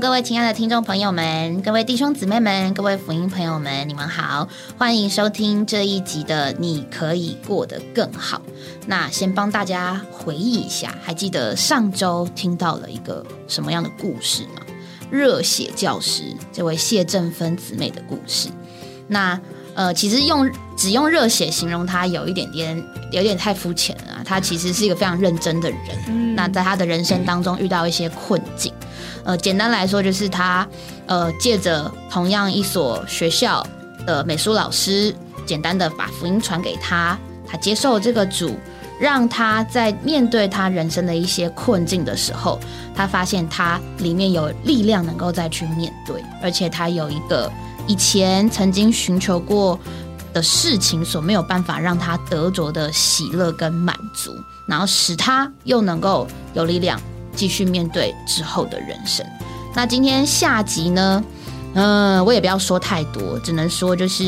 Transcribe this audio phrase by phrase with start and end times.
[0.00, 8.38] 各位亲爱的听众朋友们，各位弟兄姊妹们，各位福音朋友们，你们好，欢迎收听这一集的《你可以过得更好》。
[8.86, 14.62] 那先帮大家回忆一下，还记得上周听到了一个什么样的故事吗？
[15.10, 16.22] 热血教师
[16.52, 18.50] 这位谢正芬姊妹的故事。
[19.08, 19.40] 那
[19.74, 24.22] 呃，其实用只用热血形容她，有一点点有点太肤浅了。
[24.24, 26.36] 她其实是一个非常认真的人。
[26.36, 28.67] 那在她的人生当中遇到一些困境，
[29.28, 30.66] 呃，简单来说就是他
[31.04, 33.62] 呃借着同样一所学校
[34.06, 35.14] 的美术老师，
[35.44, 38.58] 简单的把福音传给他，他接受这个主，
[38.98, 42.58] 让他在面对他人生的一些困境的时候，
[42.94, 47.52] 他发现他里面有力量能够再去面对，而且他有一个。
[47.86, 49.78] 以前曾经寻求过
[50.32, 54.34] 的事情，所没有办法让他得着的喜乐跟满足，
[54.66, 56.98] 然后使他又能够有力量
[57.38, 59.24] 继续面对之后的人生。
[59.74, 61.24] 那今天下集呢？
[61.74, 64.24] 嗯，我也不要说太多，只能说就是，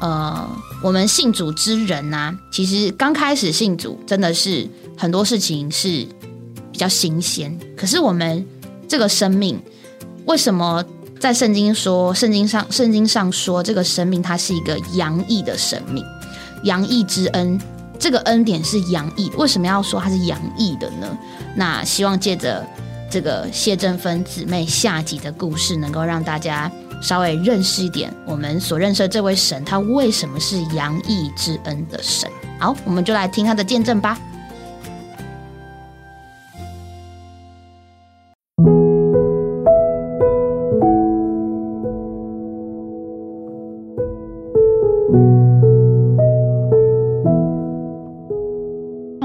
[0.00, 0.48] 呃，
[0.82, 5.88] 我们信主之人呢，其实刚开始信主，真的是很多事情是
[6.72, 7.54] 比较新鲜。
[7.76, 8.44] 可是我们
[8.88, 9.60] 这个生命，
[10.24, 10.82] 为什么？
[11.20, 16.04] 在圣经说，圣经上圣经上说，这个生命它是一个洋溢的生命，
[16.62, 17.60] 洋溢之恩，
[17.98, 19.30] 这个恩典是洋溢。
[19.36, 21.18] 为什么要说它是洋溢的呢？
[21.54, 22.66] 那希望借着
[23.10, 26.70] 这个谢振芬姊妹下集的故事，能够让大家
[27.02, 32.30] 稍微认识一点我们所认识的这位神，他为什么是洋溢之恩的神。
[32.58, 34.18] 好，我们就来听他的见证吧。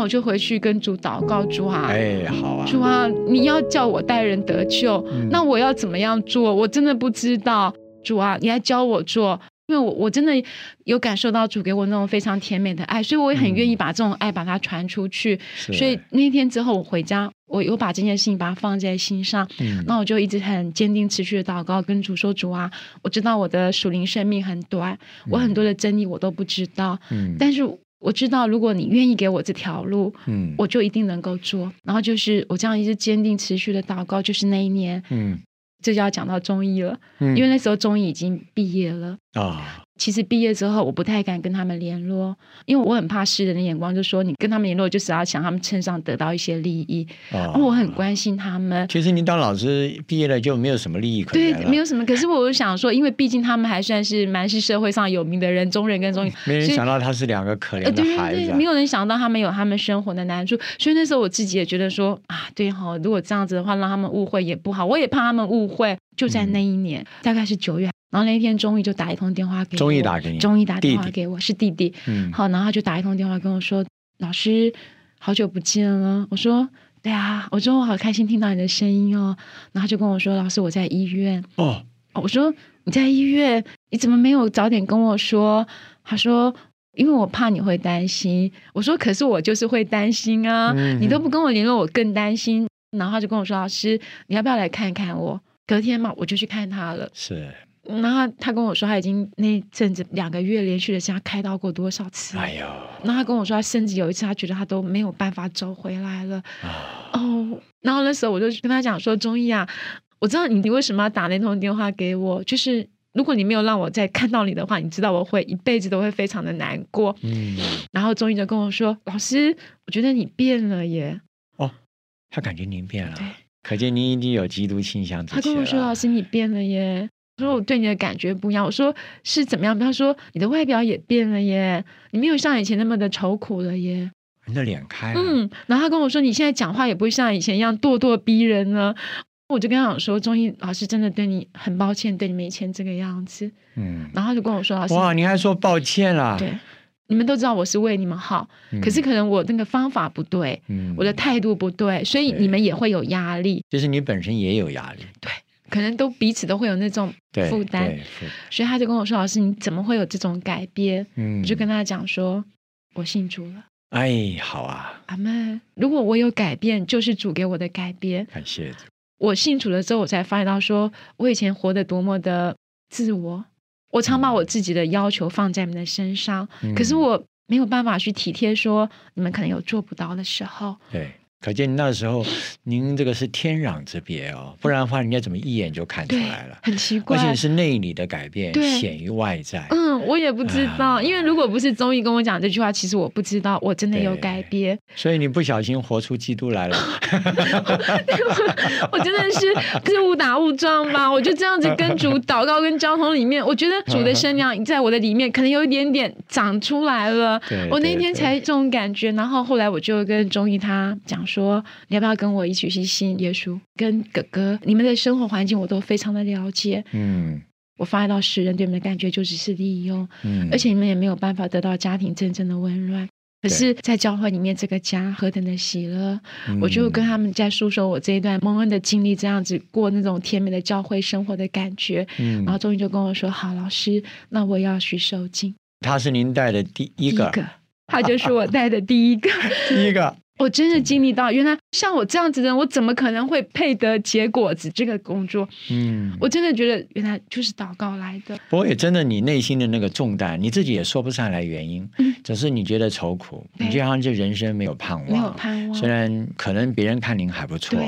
[0.04, 5.02] 我就回去跟主祷告，主啊，哎，好啊，主啊，你要叫我带人得救，
[5.32, 6.54] 那我要怎么样做？
[6.54, 7.74] 我真的不知道，
[8.04, 10.34] 主啊，你来教我做，因为我我真的
[10.84, 15.40] 有感受到主给我那种非常甜美的爱，所以我也很愿意把这种爱把它传出去。
[15.56, 19.48] 所以那天之后我回家，我有把这件事情把它放在心上，
[19.88, 22.70] 那我就一直很坚定持续的祷告，跟主说，主啊，
[23.02, 24.98] 我知道我的属灵生命很短，
[25.30, 27.64] 我很多的真理我都不知道，嗯，但是。
[28.04, 31.72] 我知道，如果你愿意给我这条路，嗯，我就一定能够做。
[31.84, 35.40] 然后就是我这样一直坚定、持续的祷告，就是那一年，嗯，
[35.82, 39.83] 这就要讲到中医了，嗯，因为那时候中医已经毕业了啊。
[39.98, 47.08] 其实毕业之后，我不太敢跟他们联络，因为我很怕世人的眼光，就说你跟他们联络，就是要想他们身上得到一些利益。
[47.32, 48.88] 哦，我很关心他们。
[48.88, 52.06] 其实你当老师毕业了就没有什么利益可言对，没有什么。
[52.06, 56.34] 可是我就想说，因为毕竟他们还算是蛮是社会上有名的人，中人跟中人。
[56.46, 58.52] 没人想到他是两个可怜的孩子。
[58.54, 64.86] 没有人想到他们有他们生活的难处，所以那时候我自己也觉得说啊，对哈，如果这样子的话，让他们误会也不好。
[64.86, 65.96] 我也怕他们误会。
[66.16, 67.90] 就在那一年，大概是九月。
[68.14, 69.80] 然后那一天，中医就打一通电话给我。
[69.80, 70.38] 中医打给你。
[70.38, 71.92] 中医打电话给我，是弟弟。
[72.06, 72.32] 嗯。
[72.32, 73.84] 好，然后他就打一通电话跟我说
[74.20, 74.72] ：“老师，
[75.18, 76.70] 好久不见了。”我说
[77.02, 79.36] ：“对啊。”我说：“我好开心听到你的声音哦。”
[79.74, 81.84] 然后他就跟我说：“老师，我在医院。”哦。
[82.14, 82.54] 我说
[82.86, 83.64] ：“你在医院？
[83.90, 85.68] 你怎么没有早点跟我说？”
[86.06, 86.54] 他说
[86.94, 90.72] ：“因为我怕你会担心。”我说：“可是我就是会担心啊！
[91.00, 97.10] 你都不跟我联络，我更担心。”然后他就跟我说：“老师，你要不要来看看我？”隔天嘛，我就去看他了。
[97.16, 97.52] 是。
[97.84, 102.38] 然后他跟我说，他已经那阵子两个月连续的向他开刀过多少次？
[102.38, 102.66] 哎呦！
[103.04, 106.42] 然后他跟我说，他甚至有一次，他觉得他都没有办法走回来了。
[107.12, 107.62] 哦。
[107.82, 109.68] 然后那时候我就跟他讲说：“中医啊，
[110.20, 117.58] 我知道你你为什么要打那通电话给我，就是如果你没有让我再看到你的话，你知道我会一辈子都会非常的难过。”嗯。
[117.92, 119.54] 然后中医就跟我说：“老师，
[119.86, 121.20] 我觉得你变了耶。”
[121.58, 121.70] 哦，
[122.30, 123.18] 他感觉您变了。
[123.18, 123.26] 对。
[123.62, 125.26] 可见您一定有基督倾向。
[125.26, 128.94] 他跟我说：“老师，你变了耶。”他说：“我对你的感觉不一样。”我说
[129.24, 134.12] ：“是怎么样？”他说：“你的外表也变了耶，你没有像以前那么的愁苦了耶。”
[134.46, 135.20] 你的脸开了。
[135.20, 138.96] 嗯，然后他跟我说：“你现在讲话也不会像以前一样咄咄逼人了。”
[139.50, 146.54] 我就跟他讲说：“中医老师真的对你很抱歉，对你以前这个样子。”嗯，然后他就跟我说：“老师，哇，你还说抱歉啦？”对。
[147.08, 148.48] 你们都知道我是为你们好，
[148.82, 150.60] 可是可能我那个方法不对，
[150.96, 153.64] 我的态度不对，所以你们也会有压力。
[153.70, 155.30] 就是你本身也有压力，对，
[155.74, 157.12] 可能都彼此都会有那种
[157.50, 157.98] 负担。
[158.52, 161.06] 所以他就跟我说：“老师，你怎么会有这种改变？”
[161.42, 162.46] 我就跟他讲说
[162.94, 168.26] ：“我信主了。”哎，好啊，阿妹，如果我有改变，就是主给我的改变。
[168.28, 168.72] 感谢。
[169.18, 172.56] 我信主了之后，我才发现到说，我以前活得多么的
[172.90, 173.46] 自我。
[173.92, 180.76] 我常把我自己的要求放在你们的身上，可是我没有办法去体贴，说你们可能有做不到的时候。
[180.92, 181.12] 对，
[181.44, 182.26] 可见那时候
[182.64, 186.58] 您这个是天壤之别哦，不然的话，人家怎么一眼就看出来了？
[186.64, 189.68] 很奇怪，而且是内里的改变显于外在。
[189.72, 194.80] 嗯，我也不知道，因为如果不是中医跟我讲这句话，其实我不知道我真的有改变。
[194.96, 196.78] 所以你不小心活出基督来了。
[198.90, 199.54] 我真的是
[199.86, 201.12] 是误打误撞吧？
[201.12, 207.42] 我就这样子跟主祷告跟交通里面，我觉得 主的生量在我的里面可能有一点点长出来了。
[207.70, 211.33] 我那天才这种感觉，然后后来我就跟中医他讲说，
[211.88, 213.60] 你要不要跟我一起去信耶稣？
[213.76, 216.84] 跟哥哥，你们的生活环境我都非常的了解。
[216.92, 217.42] 嗯，
[217.78, 223.08] 我发现到世人对你们的感觉就只是利用，嗯，而且你们也没有办法得到家庭真正的温暖。
[223.42, 226.18] 可是，在教会里面，这个家何等的喜乐！
[226.62, 232.08] 我就跟他们在诉说我这一段蒙恩的经历，这样子过那种甜美的教会生活的感觉。
[232.20, 235.54] 嗯，然后终于就跟我说：“好，老师，那我要去受浸。”
[235.86, 237.46] 他是您带的第一个，
[237.88, 239.30] 他就是我带的第一个，
[239.68, 240.16] 第一个。
[240.44, 245.48] 我真的经历到，原来像我这样子的人，我怎么可能会配得结果子这个工作？
[245.72, 248.38] 嗯，我真的觉得原来就是祷告来的。
[248.50, 251.90] 不过也真的，你内心的那个重担，你自己也说不上来原因，
[252.26, 255.74] 只是你觉得愁苦，你就好像这人生没有盼望，没有盼望。
[255.74, 257.80] 虽然可能别人看您还不错，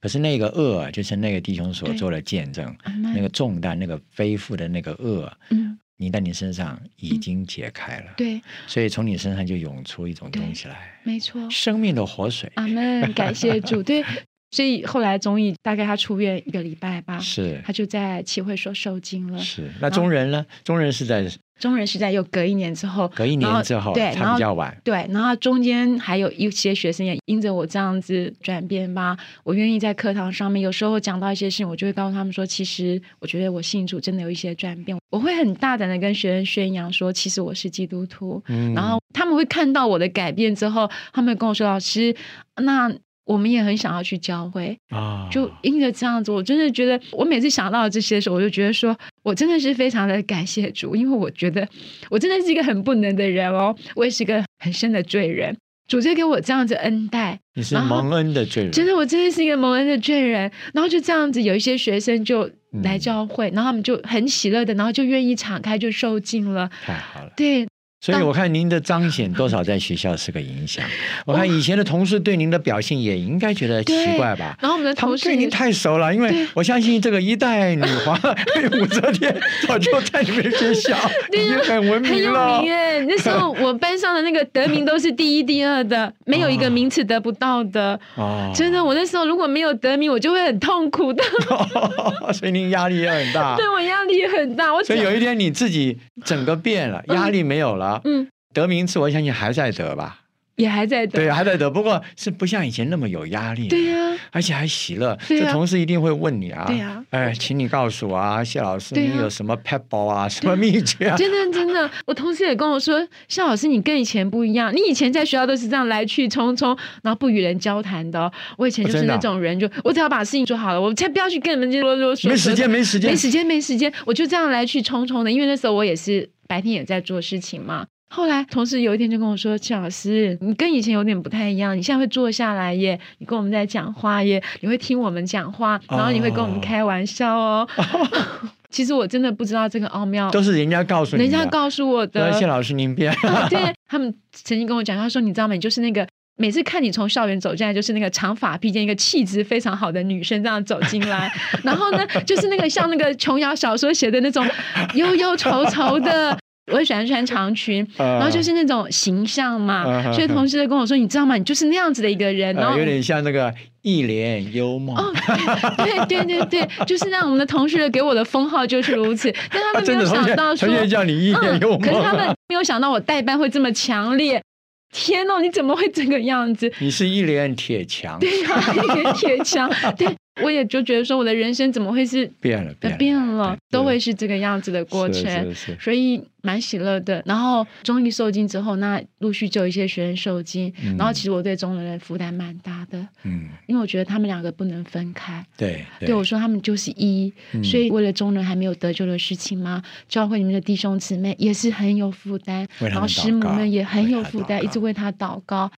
[0.00, 2.72] 可是那个恶，就是那个弟兄所做的见证，
[3.12, 5.76] 那个重担，那个背负的那个恶，嗯。
[5.96, 12.50] 你在你身上已经解开了，对，所以从你身上就涌出一种东西来，没错，生命的活水。
[12.56, 13.82] 阿门，感谢主。
[13.82, 14.04] 对，
[14.50, 19.38] 所以后来综艺大概他出院一个礼拜吧，是，他就在齐会所受惊了。
[19.38, 20.44] 是，那中人呢？
[20.64, 21.30] 中人是在。
[21.58, 38.42] 中人时代又隔一年之后，隔一年之后，对，然后比较晚，对，然后中间还有一些学生也因着我这样子转变吧，我愿意在课堂上面，有时候讲到一些事情，我就会告诉他们说，其实我觉得我信主真的有一些转变，我会很大胆的跟学生宣扬说，其实我是基督徒，
[38.74, 42.14] 然后他们会看到我的改变之后，他们跟我说，老师，
[42.56, 42.92] 那。
[43.24, 44.76] 我们也很想要去教会。
[44.90, 51.66] 啊，就因着这样子，我真的觉得，我每次想到这些的时候，我就觉得说，我真的是非常的感谢主，因为我觉得
[52.10, 55.56] 我真的是一个很不能的人哦，我也是个很深的罪人，
[55.88, 62.50] 主就给我这样子恩待，你是蒙恩的罪人，真的，我真的是一个蒙恩的罪人，然后就这样子，有一些学生就
[62.82, 67.66] 来教会，然后他们就很喜乐的，然后就愿意敞开就受尽了，太好了，对。
[68.04, 70.84] 所以我看您的彰显多少在学校是个影响。
[71.24, 74.54] 我看以前的同事对您的表现也应该觉得奇怪吧？
[74.60, 78.14] 然后我们的同事对您太熟了，因为我相信这个一代女皇
[78.78, 79.34] 武则天
[79.66, 80.94] 早就在你们学校
[81.32, 82.58] 已经很闻名了。
[82.58, 83.06] 很有名耶！
[83.08, 87.98] 那时候我班上的那个得名都是第一、第二的，没有一个名次得不到的。
[88.16, 91.24] 哦，真的，我那时候如果没有得名，我就会很痛苦的。
[92.34, 93.56] 所以您压力也很大。
[93.56, 94.66] 对我压力也很大。
[94.82, 97.93] 所以有一天你自己整个变了，压力没有了。
[98.04, 100.20] 嗯，得名次我相信还在得吧。
[100.56, 105.18] 也还在得，对，还在得，不过是不像以前那么有压力，对呀，而且还喜乐。
[105.26, 111.16] 这同事一定会问你啊，对呀，哎，请你告诉我啊，谢老师，你有什么 pebble 啊，什么秘诀啊？
[111.18, 118.30] 真的真的，我同事也跟我说，谢老师，你跟以前不一样，你以前在学校都是这样来去匆匆，然后不与人交谈的。
[118.56, 122.28] 我以前就是那种人，就我只要把事情做好了，我才不要去跟你们啰啰嗦嗦。
[122.28, 127.86] 没时间，没时间，没时间，没时间，我就这样来去匆匆的，因为那时候我也是白天也在做事情嘛。
[128.10, 137.68] 后来，同事有一天就跟我说：“戚老师，你跟以前有点不太一样，你现在会坐下来耶，你跟我们在讲话耶，你会听我们讲话，然后你会跟我们开玩笑哦。
[138.70, 142.32] ”其实我真的不知道这个奥妙，都是人家告诉你，人家告诉我的。
[142.32, 143.08] 谢老师您别，
[143.48, 145.54] 对他们曾经跟我讲，他说：“你知道吗？
[145.54, 154.46] 你就是那个每次看你从校园走进来，就是那个长发披肩、一个气质非常好的女生这样走进来，然后呢，就是那个像那个琼瑶小说写的那种
[154.94, 156.36] 忧忧愁愁的。”
[156.72, 161.36] 我喜欢穿长裙，然后就是那种形象嘛，所以同事跟我说：“你知道吗？
[161.36, 164.98] 你就是那样子的一个人。”然后有点像那个一脸幽默。
[164.98, 165.12] 哦，
[165.76, 169.30] 对对对对，就是让我们的同事给我的封号就是如此。
[169.50, 171.78] 但他们没有想到说，叫你一脸幽默。
[171.78, 174.42] 可是他们没有想到我代班会这么强烈。
[174.94, 176.72] 天哦，你怎么会这个样子？
[176.78, 178.18] 你是一脸铁墙。
[178.20, 179.68] 对啊，一脸铁墙。
[179.98, 180.16] 对。
[180.42, 182.74] 我也就觉得说，我的人生怎么会是变了？
[182.98, 187.22] 变了，都会是这个样子的过程，所以蛮喜乐的。
[187.24, 195.44] 然后终于受精之后，那陆续就有一些学生受精，然后其实我对中人的负担蛮大的，嗯，因为我觉得他们两个不能分开。
[195.56, 205.70] 对，对我说他们就是一，所以为了中人还没有得救的事情嘛，教会里面的弟兄姊妹也是很有负担，然后师母们也很有负担，一直为他祷告。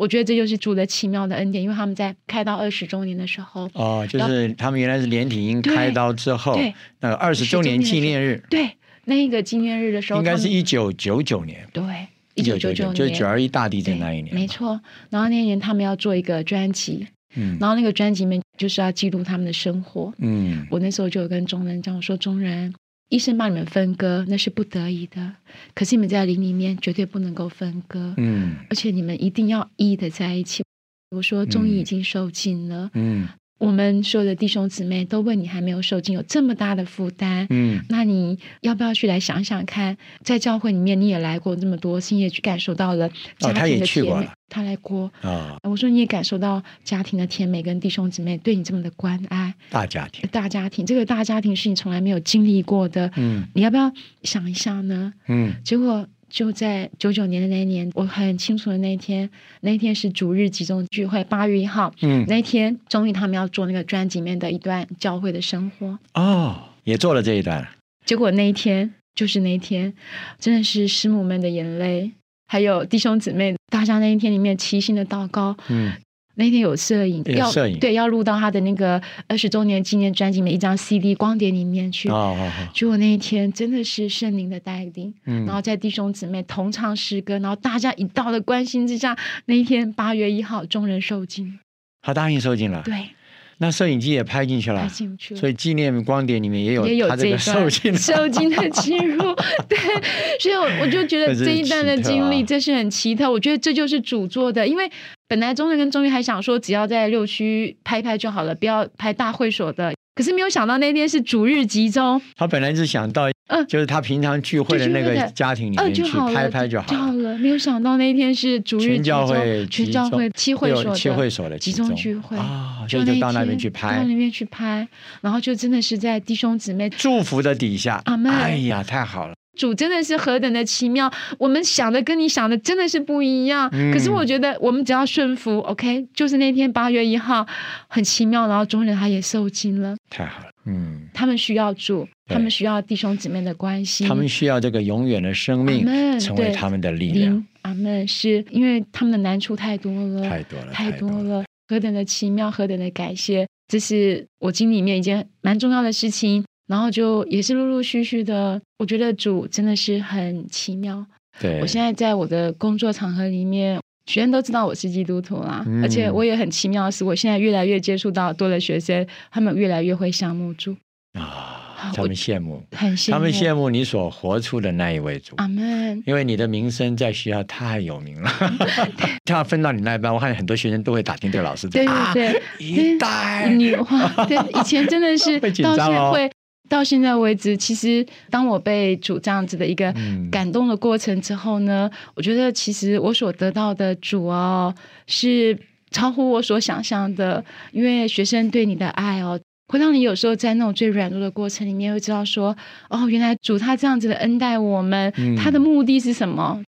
[0.00, 6.58] 我觉得这就是主的奇妙的恩典，因为他们在开刀二十周年的时候，哦，就是他们原来是连体婴开刀之后，
[7.00, 8.70] 那个二十周年纪念日，对，
[9.04, 11.84] 那一个纪念日的时候，应该是一九九九年，对。
[12.36, 14.80] 一九九九年，就是九二一大地震那一年，没错。
[15.10, 20.66] 然后那一年他们要做一个专辑，嗯，然后那个专辑里面就是要记录他们的生活，嗯。
[20.70, 22.72] 我那时候就有跟中人讲，我说中人，
[23.10, 25.34] 医生帮你们分割那是不得已的，
[25.74, 30.64] 可是你们在灵里面绝对不能够分割，嗯，而且你们一定要一的在一起。
[31.10, 33.28] 我说中医已经受尽了，嗯。
[33.60, 43.06] 我们所有的弟兄姊妹都问你还没有受尽有这么大的负担，嗯，那你要不要去来想想看，在教会里面你也来过这么多，心也去感受到了
[43.38, 44.26] 家庭的甜美。
[44.48, 49.54] 他来过啊，我说你也感受到家庭的甜美，跟弟兄姊妹对你这么的关爱。
[49.68, 55.12] 大家庭，大家庭，这个大家庭是你从来没有经历过的，嗯，你要不要想一下呢？
[55.28, 56.08] 嗯，结果。
[56.30, 59.28] 就在九九年的那一年，我很清楚的那一天，
[59.60, 61.92] 那一天是主日集中聚会，八月一号。
[62.00, 65.98] 嗯，那一天终于他们要做那个专辑里面的一段教会的生活。
[66.14, 67.66] 哦，也做了这一段。
[68.06, 69.92] 结果那一天就是那一天，
[70.38, 72.12] 真的是师母们的眼泪，
[72.46, 75.56] 还有弟兄姊妹大家那一天里面齐心的祷告。
[75.68, 75.92] 嗯。
[76.40, 82.08] 那天有摄影，要摄影，对，要录到他的那个二十周年纪念专辑每一张 CD 光碟里面去。
[82.08, 82.68] 哦哦哦！
[82.74, 91.60] 结果那一天真的是圣灵的带领，嗯，然后在弟兄姊妹同唱诗歌，然后大家一道的关心之下，那一天八月一号，众人受尽。
[92.00, 92.82] 他答应受尽了。
[92.84, 92.94] 对。
[93.62, 95.40] 那摄影机也拍进去了，拍进去了。
[95.40, 99.22] 所以纪念光碟里面也有也有这个受尽受尽的 进入，
[99.68, 99.76] 对，
[100.40, 103.30] 所以我就觉得这一段的经历，这是很奇特。
[103.30, 104.90] 我觉得这就是主做的，因为
[105.30, 109.94] 本来中日跟中玉还想说，只要在六区拍拍就好了，不要拍大会所的。
[110.16, 116.02] 可是没有想到那天是主日集中，他本来是想到，嗯，就是他平常聚会的那个家庭里面去
[116.34, 117.38] 拍拍就好了。
[117.38, 124.88] 没有想到那天是主日全教会全教会七会所七会所的集中聚会啊，就就到那边去拍，到那边去拍，
[125.20, 129.34] 然后就真的是在弟兄姊妹祝福的底下，哎呀，太好了。
[129.56, 133.68] 主真的是何等的奇妙，我们想的跟你想的真的是不一样。
[133.92, 137.46] 可是我觉得我们只要顺服，OK，就是那天八月一号
[137.88, 140.50] 很奇妙，然后中人他也受惊了，太好了。
[140.66, 145.84] 嗯，他们需要主，他们需要弟兄姊妹的关系，他们需要这个永远的生命
[146.20, 147.44] 成为他们的力量。
[147.62, 151.44] 阿门，是因为他们的难处太多了，太多了，太多了。
[151.68, 156.44] 何等的奇妙，何等的感谢，这是我经里面一件蛮重要的事情。
[156.70, 161.04] 然后就也是陆陆续续的，我觉得主真的是很奇妙。
[161.40, 170.76] 对我现在在我的工作场合里面，学生都知道我是基督徒啦，而且我也很奇妙的是，我现在越来越接触到多的学生，他们越来越会想慕主
[171.18, 175.34] 啊，他们羡慕，很羡慕，他们羡慕你所活出的那一位主。
[175.38, 176.00] 阿门。
[176.06, 178.30] 因为你的名声在学校太有名了，
[179.26, 181.68] 他要分到你那一班，我看很多学生都会打听这个老师。
[181.68, 186.30] 对对对，一代女皇， 对，以前真的是到现在会。
[186.70, 189.92] 到现在为止，其实当我被主这样子的一个
[190.30, 194.72] 感动的过程之后呢，我觉得其实我所得到的主哦，
[195.08, 195.58] 是
[195.90, 197.44] 超乎我所想象的。
[197.72, 202.56] 因为学生对你的爱哦，会让你有时候在那种最软弱的过程里面，会知道说，
[202.88, 206.62] 哦，原来主他这样子的恩待我们，他的目的是什么？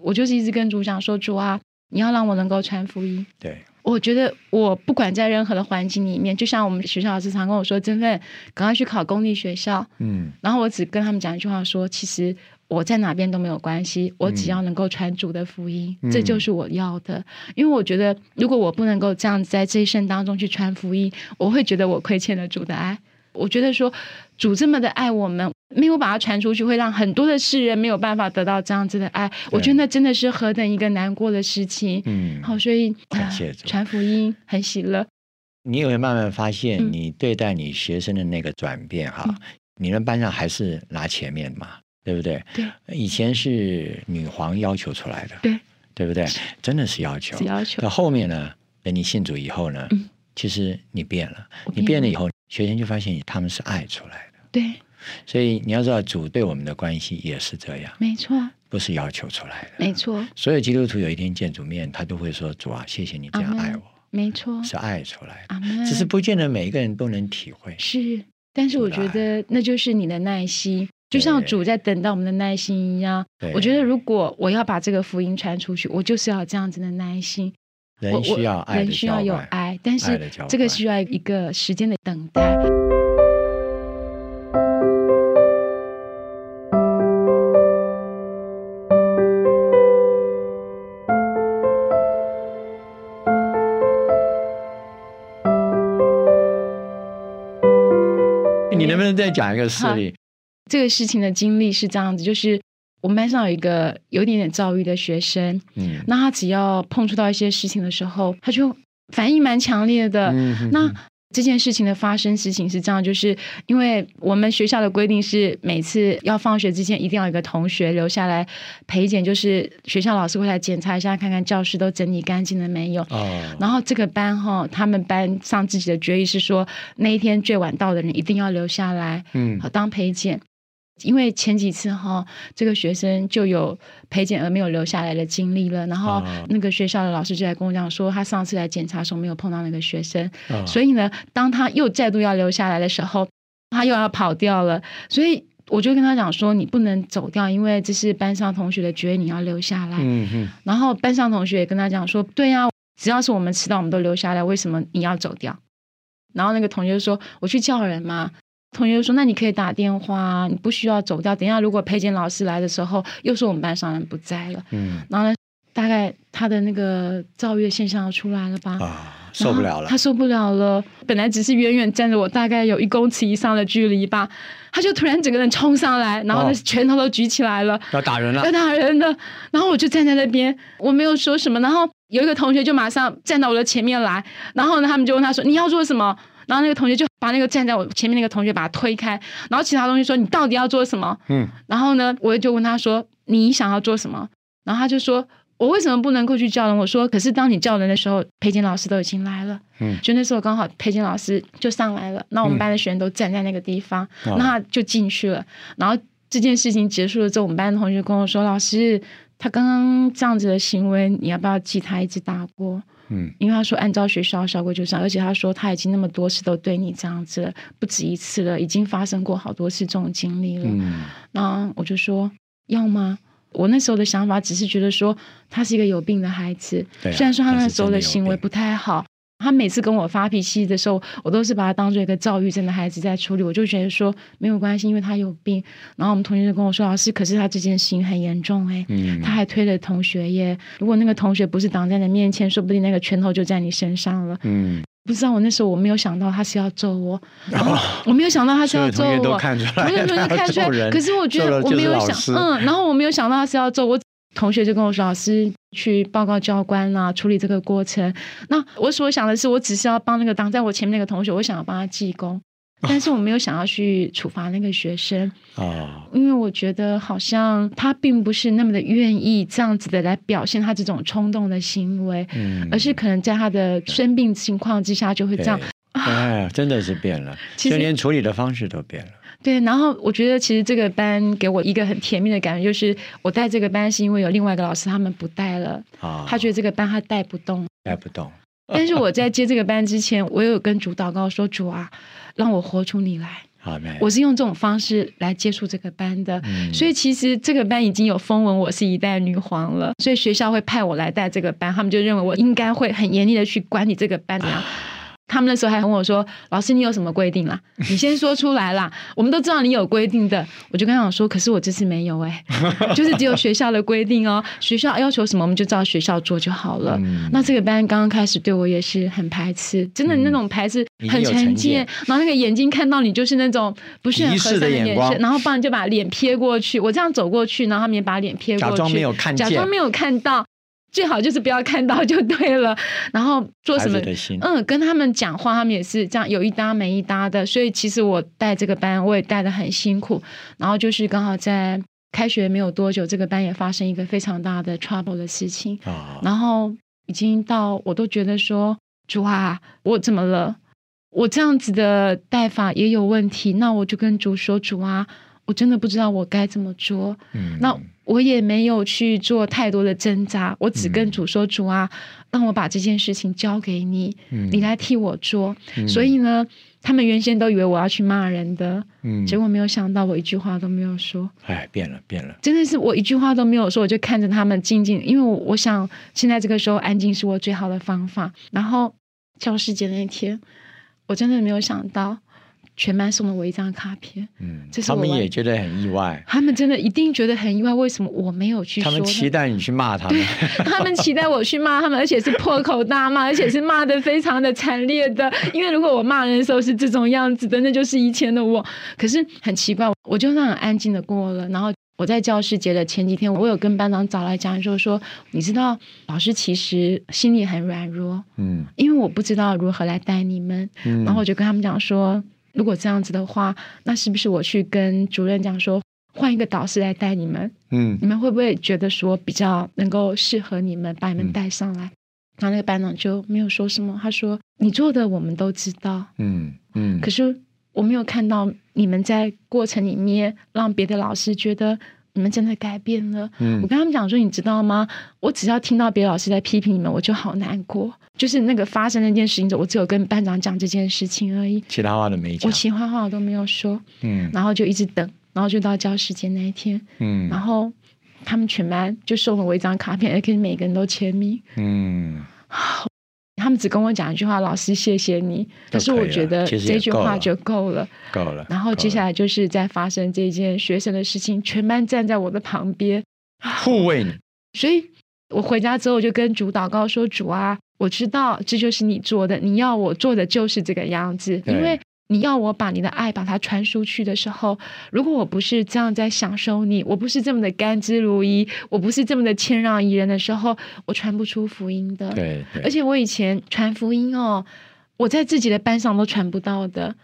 [0.00, 1.60] 我就是一直跟主讲说，主啊，
[1.90, 3.26] 你要让我能够传福音。
[3.40, 3.58] 对。
[3.88, 8.20] 我觉得我不管在任何的环境里面，就像我们学校老师常跟我说：“真的，
[8.52, 12.36] 赶快去考公立学校。”嗯，然后我只跟他们讲一句话：说其实
[12.68, 17.24] 我在哪边都没有关系，我只要能够传主的福音，这就是我要的。
[17.54, 22.98] 因为我觉得，如果我不能够这样子在这一生当中去传福音，我会觉得我亏欠了主的爱。
[23.32, 23.90] 我觉得说
[24.36, 29.30] 主这么的爱我们，没有把它传出去，会让很多的世人没有办法得到这样子的爱。
[29.50, 32.02] 我觉得那真的是何等一个难过的事情。
[32.06, 32.94] 嗯，好，所以
[33.64, 35.06] 传福音很喜乐。
[35.64, 39.28] 你也会慢慢发现，你对待你学生的那个转变哈，
[39.76, 42.42] 你们班上还是拿前面嘛，对不对？
[42.54, 42.64] 对，
[42.96, 45.58] 以前是女皇要求出来的，对，
[45.94, 46.26] 对不对？
[46.62, 47.82] 真的是要求，要求。
[47.82, 48.50] 到后面呢，
[48.82, 49.86] 等你信主以后呢，
[50.34, 52.30] 其实你变了，你变了以后。
[52.48, 54.62] 学生就发现他们是爱出来的，对，
[55.26, 58.36] 所以你要知道主对我们的关系也是这样，没错，
[58.68, 60.26] 不是要求出来的，没错。
[60.34, 67.74] 所有基督徒有一天见主面，他都会说：“主啊，谢谢你这样爱我。”没错，是爱出来的，只是不见得每一个人都能体会。
[67.78, 68.24] 是，
[68.54, 73.22] 但是我觉得那就是你的耐心，就像主在等待我们的耐心一样。
[73.52, 77.52] 我觉得如果我要把这个福音传出去，我就是要这样子的耐心。
[78.00, 82.40] 人需要爱，人需要有爱，但是这个需要一个时间的等待。
[99.28, 100.14] 再讲一个事例？
[100.70, 102.60] 这个事情的经历是这样子，就是
[103.00, 108.74] 我们班上有一个有一点点躁郁的学生，嗯，那他只要碰触到一些事情的时候，他就
[109.14, 110.32] 反应蛮强烈的。
[110.70, 110.92] 那
[111.30, 118.46] 这件事情的发生事情是这样，就是因为我们学校的规定是每次要放学之前一定要有一个同学留下来
[118.86, 123.02] 陪检，就是学校老师会来检查一下，看看教室都整理干净了没有。
[123.10, 123.56] 哦。
[123.60, 126.66] 然后这个班哈，他们班上自己的决议是说，
[126.96, 130.40] 那一天最晚到的人一定要留下来，嗯，当陪检。
[131.02, 132.24] 因为前几次哈，
[132.54, 133.78] 这个学生就有
[134.10, 140.30] 陪检而没有留下来的经历了，然后那个学校的老师就来跟我讲说，他上次来检查的时候没有碰到那个学生，
[140.66, 143.28] 所以呢，当他又再度要留下来的时候，
[143.70, 149.98] 他又要跑掉了，所以我就跟他讲说，你不能走掉，因为这是班上同学的决议，你要留下来。
[150.64, 152.68] 然后班上同学也跟他讲说，对呀，
[153.00, 155.56] 只要是我们迟到，我们都留下来，为什么你要走掉？
[156.34, 158.30] 然后那个同学说，我去叫人嘛。
[158.72, 161.34] 同学说：“那你可以打电话，你不需要走掉。
[161.34, 165.34] 等一下，如果陪检老师来的时候，又是我们班上人不在了，嗯，然后呢，
[165.72, 168.78] 大概他的那个躁郁现象要出来了吧？
[168.80, 170.84] 啊，受不了了，他受不了了。
[171.06, 174.28] 本来只是远远站着我，大概有一公尺以上的距离吧，
[174.70, 179.16] 他就突然整个人冲上来，然后呢，拳头都举起来了，要打人了，要打人了。
[179.50, 181.58] 然后我就站在那边，我没有说什么。
[181.60, 184.22] 然后有一个同学就马上站到我的前面来，
[184.54, 186.14] 然后呢，他们就问他说：你要做什么？”
[186.48, 189.10] 然后那个同学就把那个站在我前面那个同学把他推开，
[189.50, 194.26] 然后其他同学说：“你到底要做什么？”嗯，然后呢，我就问他说：“你想要做什么？”
[194.64, 195.28] 然后他就说
[195.58, 205.44] ：“我为什么不能够去叫人？”我说：“可是当你叫人的时候，裴检老师都已经来了。”嗯，就那时候刚好裴检老师就上来了，那我们班的学生都站在那个地方，那他就进去了。
[205.76, 205.96] 然后
[206.30, 209.00] 这件事情结束了之后，我们班的同学跟我说：“老师，
[209.38, 220.64] 他刚刚这样子的行为，你要不要记他一直打过？”嗯，因为他说按照学校校规就算，而且他说他已经那么多次都对你这样子了，不止一次了，已经发生过好多次这种经历了。
[220.66, 222.30] 嗯，那我就说
[222.66, 223.18] 要吗？
[223.52, 225.16] 我那时候的想法只是觉得说
[225.48, 229.04] 他是一个有病的孩子，虽然说他那时候的行为不太好。
[229.38, 233.42] 他每次跟我发脾气的时候，我都是把他当做一个躁郁症的孩子在处理。
[233.42, 235.62] 我就觉得说没有关系，因为他有病。
[235.96, 238.84] 然后我们同学就跟我说：“老师，可是他这件事情很严重哎，
[239.22, 240.58] 他还推了同学耶。
[240.80, 247.20] 如果那个同学不是挡在你面前，说不定那个拳头就在你身上了。”嗯，不知道我那时候我没有想到他是要揍我，
[248.06, 249.08] 我没有想到他是要揍我。
[249.08, 250.90] 同学都看出来，同学都看出来。
[250.90, 253.98] 可是我觉得我没有想，嗯，然后我没有想到他是要揍我。
[254.34, 258.12] 同学就跟我说：“老师去报告教官啊，处理这个过程。”
[258.48, 262.40] 那我所想的是，我只是要帮那个挡在我前面那个同学，我想要帮他记功，
[262.82, 275.58] 但是我没有想要去处罚那个学生啊，因为我觉得好像他并不是那么的愿意这样子的来表现他这种冲动的行为，嗯，而是可能在他的生病情况之下就会这样。
[275.92, 279.10] 哎，真的是变了， 就连处理的方式都变了。
[279.42, 288.30] 对，然后我觉得其实这个班给我一个很甜蜜的感觉，就是我带这个班是因为有另外一个老师他们不带了啊，他觉得这个班他带不动，带不动。
[288.70, 291.90] 但是我在接这个班之前，我有跟主祷告说：“主啊，
[292.34, 296.40] 让我活出你来。”好，我是用这种方式来接触这个班的，
[296.72, 304.62] 所以其实这个班已经有风闻我是一代女皇了，所以学校会派我来带这个班，他们就认为我应该会很严厉的去管理这个班怎样。
[305.28, 307.60] 他们那时候还问我说：“老师，你有什么规定啦？
[307.90, 308.90] 你先说出来啦。
[309.14, 312.42] 我们都知道你有规定的。”我就跟他讲说：“可是我这次没有哎，
[312.96, 314.42] 就是只有学校的规定哦。
[314.58, 316.98] 学校要求什么，我们就照学校做就好了。
[317.30, 321.86] 那这个班刚刚开始对我也是很排斥，真的那种排斥很常见。
[322.06, 326.80] 然后那个眼睛看到你就是那种不是很和善的眼神，然后不然就把脸撇过去。
[326.80, 330.44] 我这样走过去，然后他们也把脸撇过去，假装没有看，假装没有看到。”
[330.90, 332.76] 最好就是不要看到就对了，
[333.12, 333.98] 然后做什么？
[334.40, 337.44] 嗯，跟他们讲话，他们也是这样有一搭没一搭的。
[337.44, 340.22] 所以其实我带这个班，我也带的很辛苦。
[340.56, 341.80] 然后就是刚好在
[342.12, 345.78] 开学没有多久，这个班也发生一个非常大的 trouble 的事情。
[346.22, 346.74] 然后
[347.06, 350.56] 已经到我都觉得说，主啊，我怎么了？
[351.10, 353.54] 我这样子的带法也有问题。
[353.54, 355.06] 那我就跟主说，主啊，
[355.48, 357.16] 我真的不知道我该怎么做。
[357.32, 357.76] 嗯，那。
[358.08, 361.86] 我也没有去做太多的挣扎，我只跟主说：“主啊，
[362.30, 365.54] 让我把这件事情交给你，你来替我做。”
[365.86, 366.46] 所以呢，
[366.80, 368.82] 他们原先都以为我要去骂人的，
[369.26, 371.28] 结果没有想到我一句话都没有说。
[371.44, 378.32] 哎，变了，变了，真的是我一句话都没有说，我就看着他们静静，因为我想现在这个时候安静是我最好的方法。
[378.52, 378.94] 然后
[379.38, 380.40] 教师节那天，
[381.08, 382.16] 我真的没有想到。
[382.78, 386.22] 全班送了我一张卡片，嗯，他们也觉得很意外。
[386.28, 388.80] 他们真的一定觉得很意外，为什么我没有去？
[388.80, 390.22] 他们期待你去骂他们，
[390.64, 395.30] 他们期待我去骂他们，而且是破口大骂， 而且是骂的非常的惨烈的。
[395.52, 398.64] 因为如果我骂人的时候是这种样子的，那就是以前的我。
[398.96, 405.00] 可是很奇怪，我就那样安静的过了，然后我在教师节的前几天，我有跟班长找来讲，就说
[405.32, 412.22] 你知道，老师其实心里很软弱，嗯，因为我不知道如何来带你们，嗯，然后我就跟他们讲说，
[412.58, 415.80] 如果这样子的话，那是不是我去跟主任讲说，
[416.12, 421.84] 换一个导师来带你们，嗯，你们会不会觉得说比较能够适合你们，把你们带上来？
[422.38, 427.34] 然后那个班长就没有说什么，他说你做的我们都知道，嗯嗯，可是。
[427.72, 431.78] 我没有看到你们在过程里面让别的老师觉得
[432.18, 433.30] 你们真的改变了。
[433.38, 434.88] 嗯，我跟他们讲说，你知道吗？
[435.20, 437.94] 我只要听到别的老师在批评你们，我就好难过。
[438.16, 442.50] 就是那个发生那件事情，我只有跟班长讲这件事情而已，其他话都没讲。
[442.50, 443.80] 我其他话我都没有说。
[444.00, 446.80] 嗯，然后就一直等，然后就到教师节那一天。
[446.98, 447.72] 嗯，然后
[448.24, 451.40] 他们全班就送了我一张卡片，而且每个人都签名。
[451.56, 452.20] 嗯。
[453.58, 458.46] 只跟我讲一句话：“老师，谢谢你。”可是我觉得这句话就够了，够了。
[458.48, 463.02] 然后接下来就是在发生这件学生的事情，全班站在我的旁边
[463.62, 464.14] 护卫你。
[464.58, 464.84] 所以
[465.34, 474.58] 我回家之后就跟主祷告说：“主啊，我知道这就是你做的，你要我做的就是这个样子，因为。”你要我把你的爱把它传出去的时候，
[474.90, 482.10] 如果我不是这样在享受你，我不是这么的甘之如饴，我不是这么的谦让宜人的时候，我传不出福音的。
[482.14, 484.44] 对，而且我以前传福音哦，
[484.96, 486.94] 我在自己的班上都传不到的。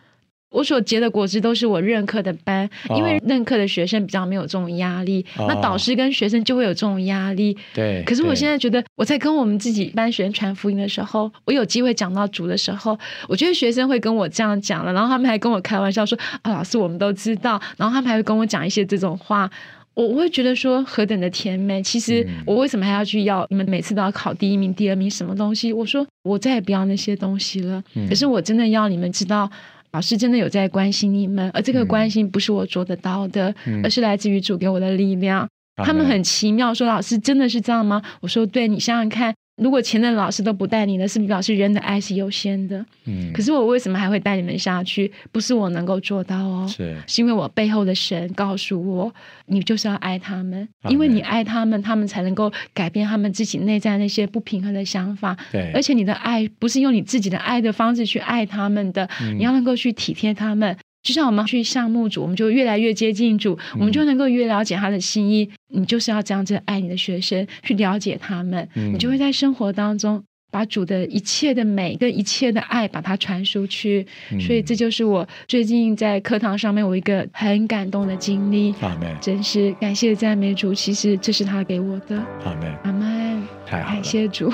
[0.54, 7.56] 我所结的果子都是我任课的班，因为任课的学生比较没有这种压力，那导师跟学生就会有这种压力。
[7.74, 8.04] 对。
[8.06, 12.96] 可是我现在觉得，我在跟我们自己班学生传福音的时候，我有机会讲到主的时候，
[13.28, 19.50] 我觉得学生会跟我这样讲了，然后他们还跟我开玩笑说：“啊，老师，我们都知道。”然后他们还会跟我讲一些这种话，
[19.94, 21.82] 我我会觉得说何等的甜美。
[21.82, 25.72] 其实我为什么还要去要你们每次都要考第一名、第二名什么东西？
[25.72, 27.82] 我说我再也不要那些东西了。
[28.08, 29.50] 可是我真的要你们知道。
[29.94, 33.54] 老师真的有在关心你们，而这个关心不是我做得到的，
[33.84, 35.48] 而是来自于主给我的力量。
[35.76, 38.02] 他们很奇妙，说老师真的是这样吗？
[38.20, 39.32] 我说对，你想想看。
[39.56, 42.84] 如果前任老师都不带你了，是不是表示人的爱是优先的？
[43.06, 43.32] 嗯。
[43.32, 45.10] 可是我为什么还会带你们下去？
[45.30, 49.14] 不是我能够做到哦，是，是因为我背后的神告诉我，
[49.46, 55.36] 你就是要爱他们，因为你爱他们，他们才能够改变他们自己内在那些不平衡的想法。
[55.52, 55.70] 对。
[55.72, 60.76] 而且你的爱不是用你自己的爱的方式去爱他们的，你要能够去体贴他们。
[61.04, 65.48] 就像我们去项目组，我们就越来越接近主，我们就能够越了解他的心意。
[65.68, 74.06] 你就是要这样子爱你的学生，去了解他们，你就会在生活当中把主的一切的美跟一切的爱把它传出去。
[74.40, 78.74] 所以这就是我最近在课堂上面我一个很感动的经历。
[78.80, 82.16] 阿门，真是感谢赞美主，其实这是他给我的。
[82.44, 84.50] 阿门，阿门，太好了，感谢主。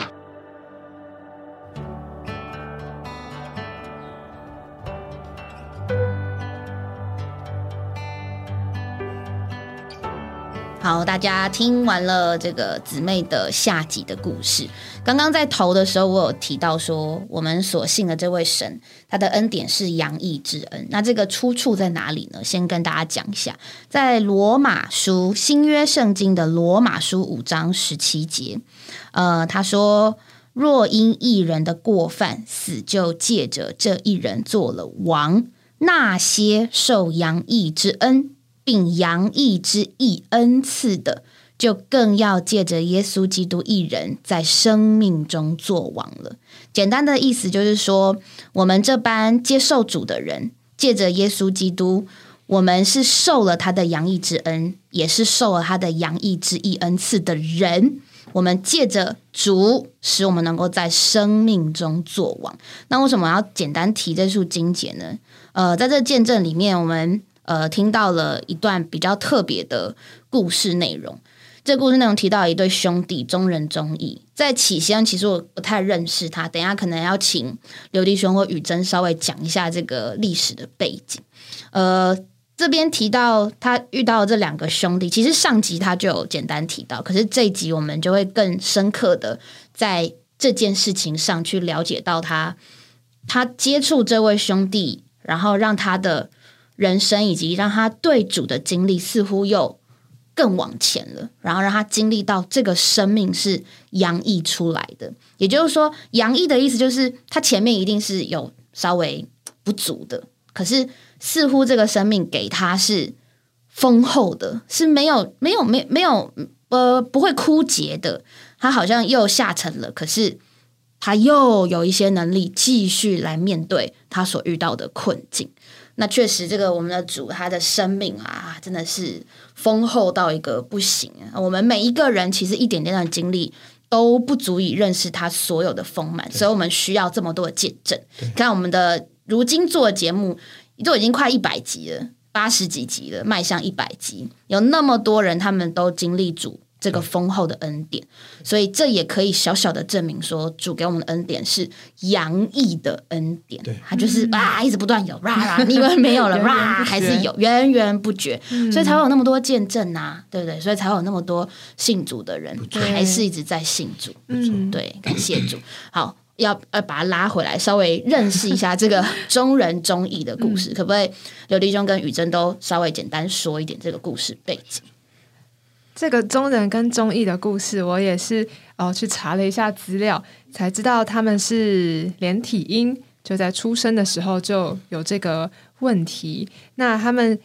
[10.83, 14.67] 好，大家听完了这个姊妹的下集的故事。
[15.05, 20.87] 刚刚在头的时候，我有提到说，我们所信的这位神，他的恩典是洋溢之恩。
[20.89, 22.43] 那这个出处在哪里呢？
[22.43, 23.59] 先跟大家讲一下，
[23.91, 28.59] 在罗马书新约圣经的罗马书五章十七节，
[29.13, 30.17] 呃，他说
[30.55, 35.45] ：“若因一人的过犯，死就借着这一人做了王，
[35.77, 38.31] 那些受洋溢之恩。”
[38.71, 41.25] 并洋溢之意恩赐的，
[41.59, 46.37] 就更要借着耶稣基督一人在生命中作王了。
[46.73, 48.17] 简单的意思就是说，
[48.53, 52.07] 我们这班接受主的人，借着耶稣基督，
[52.47, 57.99] 我们是受了他的洋溢之恩，也是受了他的洋溢之意恩赐的人。
[58.35, 62.57] 我们借着主，使我们能够在生命中作王。
[62.87, 65.19] 那为什么要简单提这束金节呢？
[65.51, 67.21] 呃，在这见证里面，我们。
[67.51, 69.97] 呃，听到了一段比较特别的
[70.29, 71.19] 故事内容。
[71.65, 74.23] 这故事内容提到一对兄弟，中人中义。
[74.37, 76.49] 在起先，其实我不太认识他。
[76.49, 77.59] 等下可能要请
[77.91, 81.21] 刘弟兄或雨珍稍微讲一下这个历史的背景。
[81.73, 82.17] 呃，
[82.57, 89.41] 这边提到他遇到这两个兄弟，其实上集他就有简单提到，可是这一集我们就会更深刻的
[89.75, 92.57] 在这件事情上去了解到他，
[93.27, 96.31] 他接触这位兄弟，然后让他的。
[96.81, 99.79] 人生以及让他对主的经历似乎又
[100.35, 105.13] 更往前了，然后让他经历到这个生命是洋溢出来的。
[105.37, 109.29] 也就是说，洋溢的意思就是他前面一定是有稍微
[109.63, 110.89] 不足的，可是
[111.19, 113.13] 似乎这个生命给他是
[113.69, 116.33] 丰厚的，是没有没有没没有
[116.71, 118.25] 呃不会枯竭的。
[118.59, 120.39] 他好像又下沉了，可是
[120.99, 125.51] 他又有一些能力继续来面对他所遇到的困境。
[126.01, 129.23] 那确实，这个我们的主他的生命啊，真的是
[129.55, 131.39] 丰厚到一个不行啊！
[131.39, 133.53] 我们每一个人其实一点点的经历
[133.91, 138.01] 都不足以认识他所有的丰满，所以我们需要这么多的见证。
[138.35, 140.39] 看我们的如今做的节目，
[140.83, 146.61] 都已经快一百集了，八十几集了，迈向一百集，有那么多人，他们都经历主。
[146.81, 148.03] 这个丰厚的恩典，
[148.43, 151.69] 所以这也可以小小的证明说，主给我们的恩典是
[152.01, 153.63] 洋溢的恩典。
[153.63, 158.41] 对，它就是啊，一直不断有， 啦你以为没有了，啦还是有，源源不绝，
[158.73, 160.59] 所以才会有那么多见证呐，对不对？
[160.59, 164.15] 所以才会有那么多信主的人，还是一直在信主。
[164.29, 165.59] 嗯，对，感谢主。
[165.91, 171.11] 好，要要把它拉回来，稍微认识一下这个 中人中义的故事，可不可以？
[171.49, 174.83] 刘弟兄跟雨珍都稍微简单说一点这个故事背景。
[176.01, 186.49] 这个中人跟中义的故事，我也是哦去查了一下资料，才知道他们是连体婴，就在出生的时候就有这个问题。
[186.77, 187.39] 那他们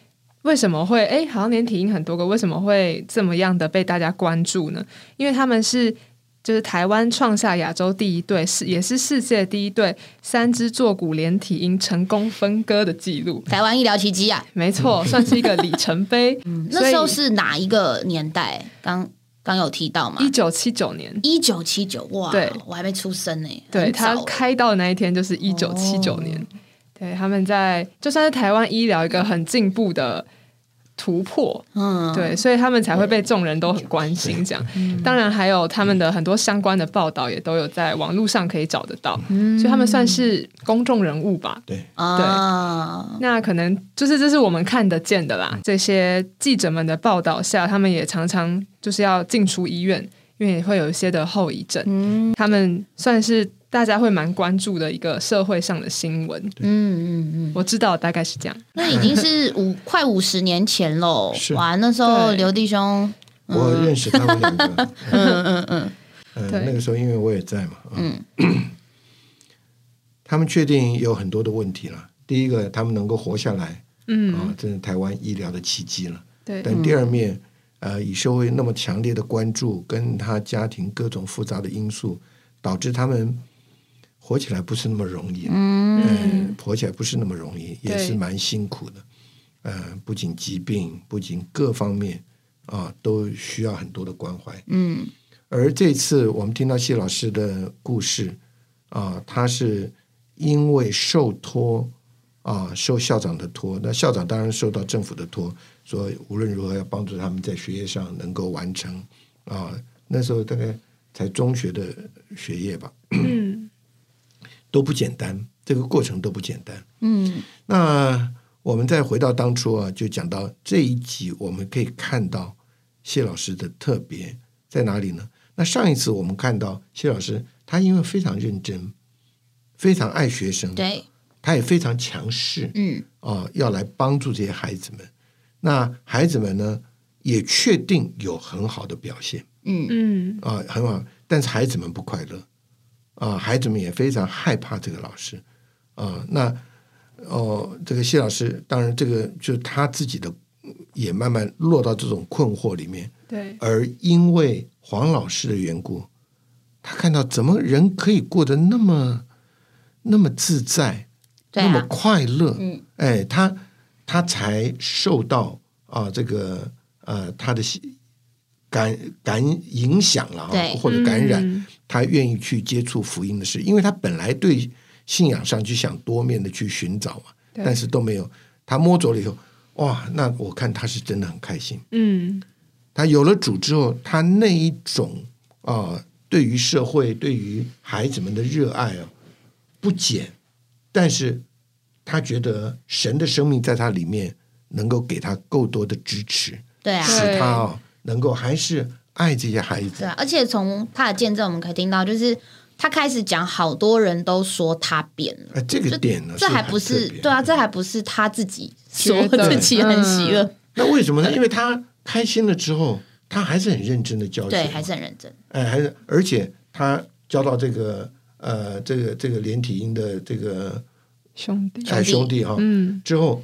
[0.43, 4.85] 为什么会哎，好像连体婴很多个，为什么会这么样的被大家关注呢？
[5.17, 5.93] 因为他们是。
[6.45, 13.43] 就是台湾创下亚洲第一对，是也是世界第一对三只坐骨连体婴成功分割的记录。
[13.47, 16.39] 台湾医疗奇迹啊，没错，算是一个里程碑。
[16.69, 18.63] 那时候是哪一个年代？
[18.83, 19.09] 刚
[19.41, 20.17] 刚有提到吗？
[20.21, 21.19] 一九七九年。
[21.23, 23.63] 一九七九，哇，对，我还没出生呢。
[23.71, 26.45] 对他开到的那一天就是一九七九年。
[26.99, 30.23] 对，他们在就算是台湾医疗一个很进步的。
[30.97, 34.43] 突破，嗯，对，所以他们才会被众人都很关心。
[34.45, 34.65] 这样，
[35.03, 39.19] 当然还有他们的很多相关的报道也都有在网络上可以找得到，
[39.59, 41.61] 所以他们算是公众人物吧。
[41.65, 42.25] 对，对，
[43.19, 45.59] 那可能就是这是我们看得见的啦。
[45.63, 51.83] 这些记者们的报道下，他们也常常就是要进出医院，因为会有一些的后遗症。
[51.85, 53.49] 嗯，他们算是。
[53.75, 58.57] 大家会蛮关注的一个社会上的新闻，嗯嗯嗯，我知道大概是这样。
[58.71, 63.13] 那已经是五快五十年前喽，哇，那时候刘弟兄，
[63.47, 64.65] 我认识他们两个，
[65.11, 65.43] 嗯。
[65.43, 65.91] 嗯嗯，
[66.35, 68.17] 嗯，那个时候因为我也在嘛，嗯，
[70.23, 72.07] 他们确定有很多的问题了。
[72.25, 74.33] 第一个，他们能够活下来，嗯。
[74.35, 76.23] 啊，这是台湾医疗的奇迹了。
[76.45, 77.37] 对，但第二面，
[77.81, 82.21] 呃，以社会那么强烈的关注，跟他家庭各种复杂的因素，
[82.61, 83.37] 导致他们。
[84.27, 88.99] 活起来不是那么容易，嗯，活起来不是那么容易，也是蛮辛苦的。
[89.61, 92.23] 呃，不仅疾病，不仅各方面
[92.65, 94.51] 啊，都需要很多的关怀。
[94.65, 95.05] 嗯，
[95.47, 98.35] 而这次我们听到谢老师的故事
[98.89, 99.93] 啊，他是
[100.33, 101.87] 因为受托
[102.41, 109.05] 啊，受校长的托，那校长当然受到政府的托，说无论如何要帮助他们在学业上能够完成
[109.43, 109.79] 啊。
[110.07, 110.75] 那时候大概
[111.13, 111.95] 才中学的
[112.35, 112.91] 学业吧。
[113.11, 113.69] 嗯。
[114.75, 116.85] 都不简单，这个过程都不简单。
[116.99, 118.29] 嗯，那
[118.61, 122.57] 我们再回到当初啊，就讲到这一集，我们可以看到
[123.01, 125.29] 谢老师的特别在哪里呢？
[125.55, 128.91] 那上一次我们看到谢老师，他因为非常认真，
[129.77, 131.05] 非常爱学生，对，
[131.41, 135.07] 他也非常强势，嗯，啊，要来帮助这些孩子们。
[135.61, 136.81] 那孩子们呢，
[137.21, 142.45] 也确定有很好的表现，嗯嗯，啊，很好，但是孩子们不快乐。
[143.15, 145.41] 啊，孩子们也非常害怕这个老师
[145.95, 146.25] 啊。
[146.29, 146.53] 那
[147.27, 150.31] 哦，这个谢老师，当然这个就是他自己的，
[150.93, 153.09] 也慢慢落到这种困惑里面。
[153.27, 153.55] 对。
[153.59, 156.03] 而因为黄老师的缘故，
[156.83, 159.23] 他看到怎么人可以过得那么
[160.01, 161.07] 那么自在，
[161.53, 162.55] 那么快乐。
[162.59, 162.81] 嗯。
[162.97, 163.55] 哎，他
[164.05, 166.69] 他才受到啊这个
[167.05, 167.63] 呃他的
[168.69, 169.41] 感感
[169.73, 171.65] 影响了，或者感染。
[171.87, 174.69] 他愿意去接触福音的事，因为他本来对
[175.05, 178.29] 信仰上就想多面的去寻找嘛，但是都没有。
[178.65, 179.37] 他摸着了以后，
[179.75, 181.79] 哇，那我看他是真的很开心。
[181.91, 182.41] 嗯，
[182.93, 185.23] 他有了主之后，他那一种
[185.61, 189.09] 啊，对于社会、对于孩子们的热爱啊，
[189.79, 190.33] 不减。
[190.91, 191.41] 但是
[192.03, 194.35] 他觉得神的生命在他里面
[194.69, 198.89] 能够给他够多的支持，对啊，使他啊能够还是。
[199.15, 202.37] 爱这些孩子，对啊，而且从他的见证，我们可以听到，就是
[202.77, 205.51] 他开始讲，好多人都说他变了。
[205.53, 210.53] 哎，这个点呢，这还不是对啊，这还不是他自己说自己很喜乐。
[210.75, 211.31] 那为什么呢？
[211.31, 212.99] 因为他开心了之后，
[213.29, 215.33] 他还是很认真的教学，对，还是很认真。
[215.49, 220.83] 哎，还是而且他教到这个呃，这个这个连体婴的这个
[221.35, 223.41] 兄弟，哎，兄弟哈，嗯，之后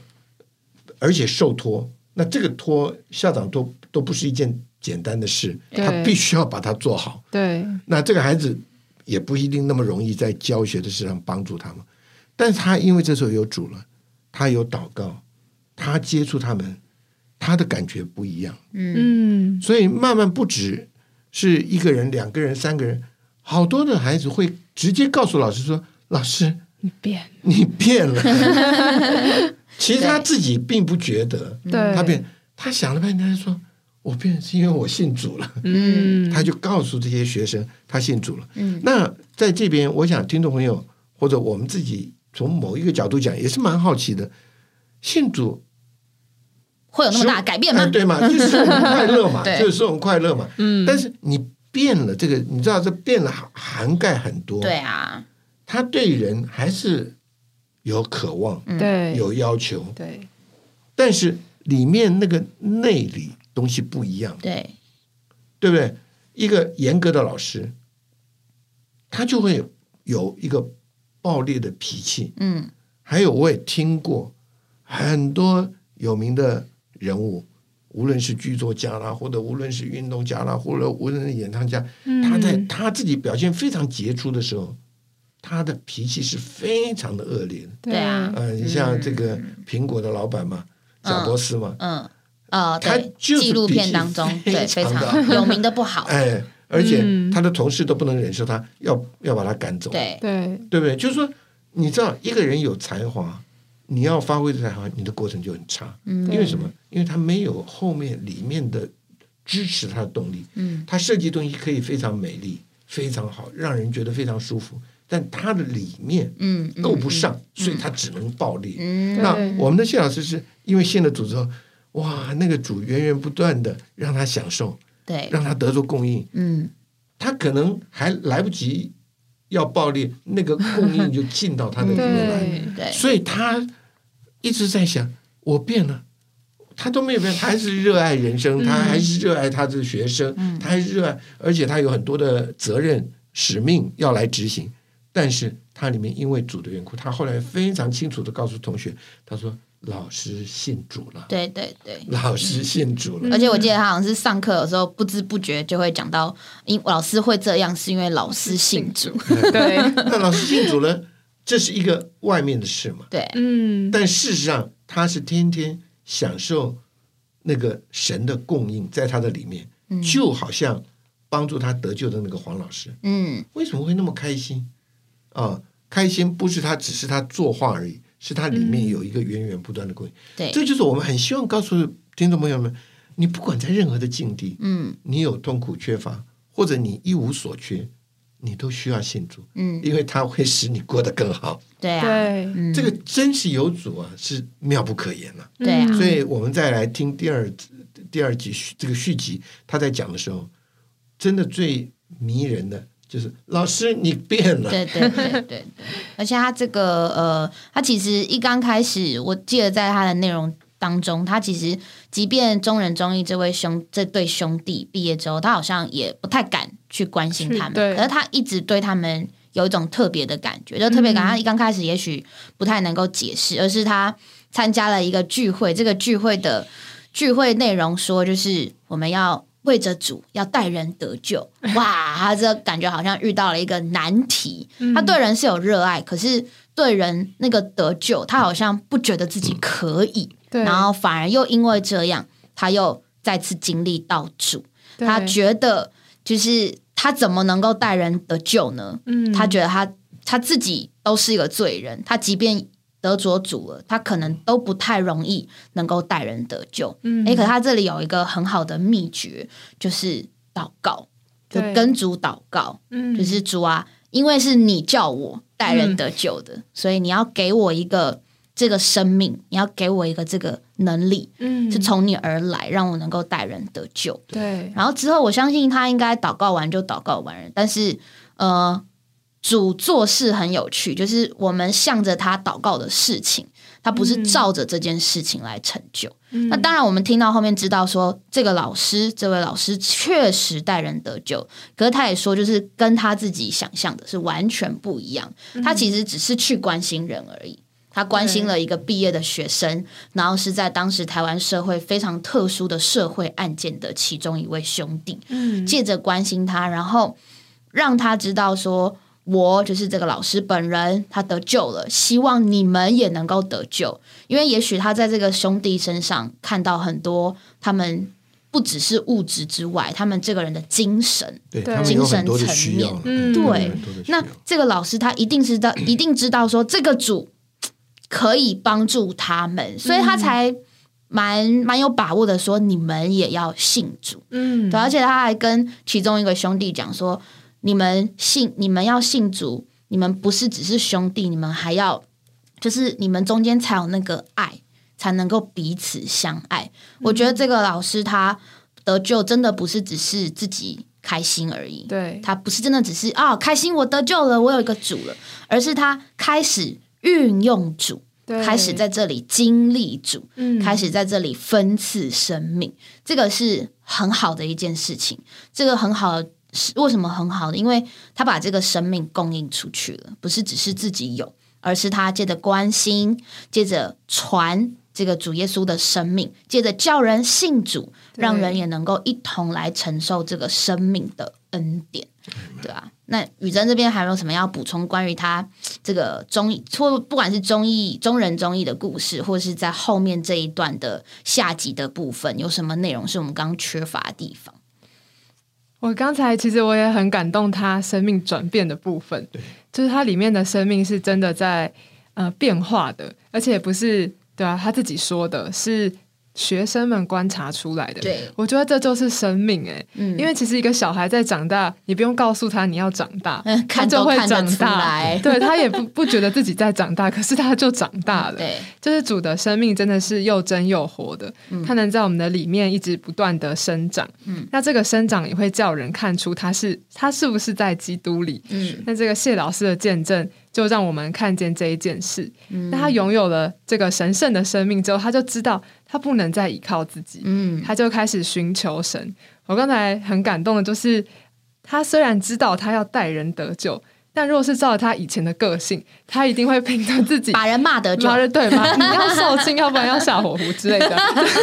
[0.99, 4.62] 而且受托，那这个托校长都都不是一件。
[4.82, 7.24] 简单的事，他必须要把它做好。
[7.32, 8.60] 对，那这个孩子
[9.06, 11.78] 也不一定那么容易在教学的事上帮助他们，
[12.36, 13.86] 但是他因为这时候有主了，
[14.32, 15.22] 他有祷告，
[15.76, 16.78] 他接触他们，
[17.38, 18.58] 他的感觉不一样。
[18.74, 20.89] 嗯，所以慢慢不止
[21.32, 23.04] 是一个人、两个人、三个人，
[23.41, 28.22] 好多的孩子会直接告诉老师说：“老师，你变，你变了。
[29.78, 32.24] ”其实他自己并不觉得，对，他变，
[32.56, 33.60] 他想了半天，他说
[34.02, 38.48] ：“我变是因为我信主了。”嗯， 他就告诉这些学生，他信主了。
[38.56, 40.86] 嗯那在这边，我想听众朋友
[41.18, 44.30] 或者我们自己从某一个角度讲，也是蛮好奇的，
[45.02, 45.64] 信主
[46.88, 47.82] 会有那么大改变吗？
[47.84, 48.20] 哎对嘛？
[48.28, 50.48] 就是使我们快乐嘛， 就是使我们快乐嘛。
[50.58, 54.62] 嗯，但是你变了，这个你知道，这变了涵盖很多。
[54.62, 55.24] 对，啊，
[55.66, 57.16] 他对人还是
[57.84, 60.28] 有渴望、嗯对，有要求，对，
[60.96, 64.70] 但是里面那个内里东西不一样，对，
[65.60, 65.96] 对不对？
[66.34, 67.74] 一个严格的老师，
[69.10, 69.64] 他就会
[70.06, 70.72] 有一个
[71.22, 72.34] 暴烈的脾气。
[72.38, 72.70] 嗯。
[73.04, 74.34] 还有，我也听过
[74.84, 77.46] 很多有名的人物，
[77.90, 81.86] 无论是剧作家啦，或者无论是运动家啦，或者无论是演唱家，
[82.24, 84.78] 他在嗯他自己表现非常杰出的时候，
[85.42, 87.74] 他的脾气是非常的恶劣的。
[87.82, 88.32] 对啊。
[88.34, 89.38] 呃，你像这个
[89.68, 90.64] 苹果的老板嘛，
[91.04, 92.10] 贾伯斯嘛，嗯
[92.52, 94.94] 呃，他，就是纪录片当中，对，非常
[95.34, 100.96] 有名的不好， 哎，而且嗯他的同事都不能忍受他，要要把他赶走，对，对，对不对？
[100.96, 101.28] 就是说，
[101.74, 103.42] 你知道一个人有才华，
[103.88, 106.70] 你要发挥的才华，你的过程就很差，嗯因为什么？
[106.90, 108.88] 因为他没有后面里面的
[109.46, 110.46] 支持他的动力。
[110.56, 118.76] 嗯他设计东西可以非常美丽、非常好，让人觉得非常舒服，但他的里面嗯，嗯够不上，所以他只能暴力。
[118.80, 121.48] 嗯那我们的谢老师是因为信了主之后，
[121.93, 126.69] 哇，那个主源源不断的让他享受，对，让他得着供应，嗯。
[127.19, 128.91] 他可能还来不及
[129.49, 133.67] 要爆裂，那个供应就进到他的里面来，对，对，所以他
[134.41, 136.04] 一直在想，我变了。
[136.75, 144.71] 他都没有变，他还是热爱人生，他还是热爱他的学生，他还是热爱，而且他有很多的责任使命要来执行。
[145.12, 152.00] 但是他里面因为主的缘故，他后来非常清楚的告诉同学，他说：“老师信主了，对对对。
[152.10, 153.30] 老师信主了。
[153.32, 159.10] 而且我记得他好像是上课有时候不知不觉就会讲到，因老师会这样是因为老师信主，
[159.52, 161.04] 对，那老师信主了，
[161.44, 163.06] 这是一个外面的事嘛？
[163.10, 166.78] 对，嗯，但事实上，他是天天享受
[167.44, 169.67] 那个神的供应，在他的里面，
[170.04, 170.84] 就好像
[171.28, 173.44] 帮助他得救的那个黄老师，嗯。
[173.54, 174.70] 为什么会那么开心？
[175.34, 175.62] 啊？
[175.89, 180.13] 开心不是他只是他作画而已，是它里面有一个源源不断的供应。
[180.38, 181.75] 对，这就是我们很希望告诉
[182.15, 182.73] 听众朋友们：
[183.15, 184.95] 你不管在任何的境地，嗯。
[185.01, 187.89] 你有痛苦缺乏，或者你一无所缺，
[188.41, 191.60] 你都需要信主，嗯，因为它会使你过得更好。
[191.79, 197.51] 对啊，对，嗯，这个真是有主啊，是妙不可言了、对啊，所以我们再来听第二
[198.12, 200.47] 第二集这个续集，他在讲的时候，
[201.17, 205.65] 真的最迷人的就是老师你变了，对对对对对，
[206.15, 211.78] 而且他这个呃，他其实一刚开始，我记得在他的内容当中，他其实
[212.10, 221.28] 即便中人中义这位兄这对兄弟毕业之后，他好像也不太敢去关心他们，对可是他一直对他们有一种特别的感觉，就特别感。
[221.28, 224.15] 他一刚开始也许不太能够解释，而是他
[224.52, 226.65] 参加了一个聚会，这个聚会的
[227.12, 229.45] 聚会内容说就是我们要。
[229.63, 232.15] 为着主要带人得救， 哇！
[232.17, 234.67] 他这感觉好像遇到了一个难题。
[234.95, 244.65] 他对人是有热爱，可是对人那个得救，他好像不觉得自己可以，对，然后反而又因为这样，他又再次经历到主。
[244.97, 245.91] 他觉得
[246.24, 249.00] 就是他怎么能够带人得救呢？
[249.06, 249.91] 嗯，他觉得他
[250.26, 252.67] 他自己都是一个罪人，他即便
[253.02, 256.96] 得着主了，他可能都不太容易能够带人得救。
[257.02, 261.08] 嗯诶，可他这里有一个很好的秘诀，就是祷告，
[261.50, 268.22] 就跟主祷告，嗯就是主啊，因为是你叫我带人得救的，所以你要给我一个
[268.54, 274.22] 这个生命，你要给我一个这个能力，嗯是从你而来，让我能够带人得救。
[274.28, 277.49] 对然后之后，我相信他应该祷告完就祷告完了。
[277.56, 277.97] 但是，
[278.36, 278.84] 呃，
[279.42, 283.48] 主做事很有趣，就是我们向着他祷告的事情，
[283.82, 286.16] 他不是照着这件事情来成就。
[286.50, 295.34] 那当然，我们听到后面知道说，这个老师，这位老师确实带人得救，可是他也说，就是跟他自己想象的是完全不一样。
[295.64, 297.60] 他其实只是去关心人而已。
[297.94, 299.84] 他关心了一个毕业的学生，
[300.14, 307.18] 然后是在当时台湾社会非常特殊的社会案件的其中一位兄弟，嗯借着关心他，然后
[307.72, 318.11] 让他知道说，我就是这个老师本人，他得救了，希望你们也能够得救，因为也许他在这个兄弟身上看到很多他们。
[318.53, 323.72] 不只是物质之外，他们这个人的精神，对，精神层面，嗯，对。
[324.07, 327.30] 那这个老师他一定是道，一定知道说这个主
[328.09, 330.53] 可以帮助他们，所以他才
[331.07, 334.78] 蛮蛮有把握的说，你们也要信主，嗯，对。
[334.78, 337.22] 而且他还跟其中一个兄弟讲说，
[337.62, 342.03] 你们信，你们要信主，你们不是只是兄弟，你们还要
[342.59, 344.62] 就是你们中间才有那个爱。
[345.01, 346.70] 才能够彼此相爱。
[347.01, 348.38] 我觉得这个老师他
[348.84, 351.88] 得救，真的不是只是自己开心而已。
[351.89, 355.16] 对他不是真的只是啊开心，我得救了，我有一个主了，
[355.47, 362.72] 而是他开始运用主，开始在这里经历主，嗯开始在这里分赐生命。
[363.03, 365.18] 这个是很好的一件事情。
[365.51, 366.22] 这个很好，
[366.52, 367.58] 是为什么很好的？
[367.58, 374.76] 因为他把这个生命供应出去了，不是只是自己有，而是他借着关心，借着传。
[374.93, 382.06] 这个主耶稣的生命，借着叫人信主，让人也能够一同来承受这个生命的恩典，
[382.62, 382.91] 对啊。
[383.06, 384.86] 那宇珍这边还有什么要补充？
[384.86, 385.47] 关于他
[385.82, 394.54] 这个中艺，或不管是中艺中人中艺的故事，或是在后面这一段的下集的部分，有什么内容是我们刚刚缺乏的地方？
[395.82, 399.41] 我刚才其实我也很感动，他生命转变的部分，对，
[399.73, 401.69] 就是他里面的生命是真的在
[402.13, 404.09] 呃变化的，而且不是。
[404.34, 405.91] 对啊，他自己说的是
[406.34, 408.01] 学生们观察出来的。
[408.01, 415.01] 对，我觉得这就是生命哎，嗯，因为其实一个小孩在长大，你不用告诉他你要长大， 他就会长大。
[415.21, 418.38] 对他也不不觉得自己在长大，可是他就长大了。
[418.38, 421.32] 对，就是主的生命真的是又真又活的，
[421.65, 424.07] 他能在我们的里面一直不断的生长。
[424.25, 428.41] 嗯，那这个生长也会叫人看出他是他是不是在基督里。
[428.49, 430.27] 嗯，那这个谢老师的见证。
[430.52, 432.32] 就让我们看见这一件事。
[432.72, 437.22] 那他拥有了这个神圣的生命之后，他就知道他不能再依靠自己。
[437.24, 439.16] 嗯，他就开始寻求神。
[439.45, 441.06] 我刚才很感动的就是，
[441.64, 443.82] 他虽然知道他要带人得救，
[444.14, 448.76] 但如果是照他以前的个性，他一定会凭着自己把人骂得救，对吗？
[448.76, 450.97] 你要受惊，要不然要下火湖之类的。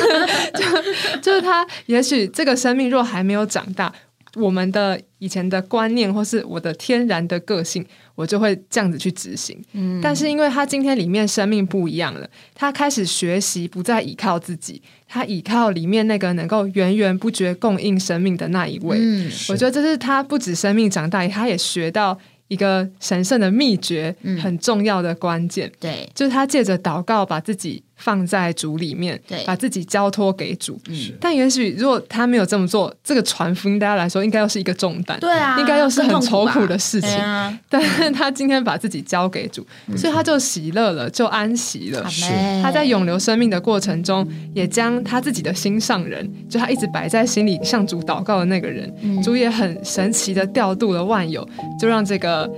[0.55, 3.93] 就就是他，也许这个生命若还没有长大，
[4.39, 7.85] 我们的以前的观念或是我的天然的个性。
[8.15, 18.99] 我就会这样子去执行，嗯，但是因为他今天里面生命不一样了，他开始学习不再依靠自己，他依靠里面那个能够源源不绝供应生命的那一位。
[19.01, 22.19] 嗯，我觉得这是他不止生命长大，他也学到。
[22.49, 30.81] 一个神圣的秘诀，很重要的关键，对，就是他借着祷告把自己放在主里面，对，把自己交托给主。
[31.21, 37.11] 但也许如果他没有这么做，这个传福音大家来说应该又是一个重担，对啊，应该又是很愁苦的事情。
[37.69, 42.03] 但是他今天把自己交给主，所以他就喜乐了，就安息了。
[42.63, 48.91] 他在永留生命的过程中，也将他自己的心上人，就他一直摆在心里向主祷告的那个人，
[49.23, 51.47] 主也很神奇的调度了万有，
[51.81, 52.49] 就让这个。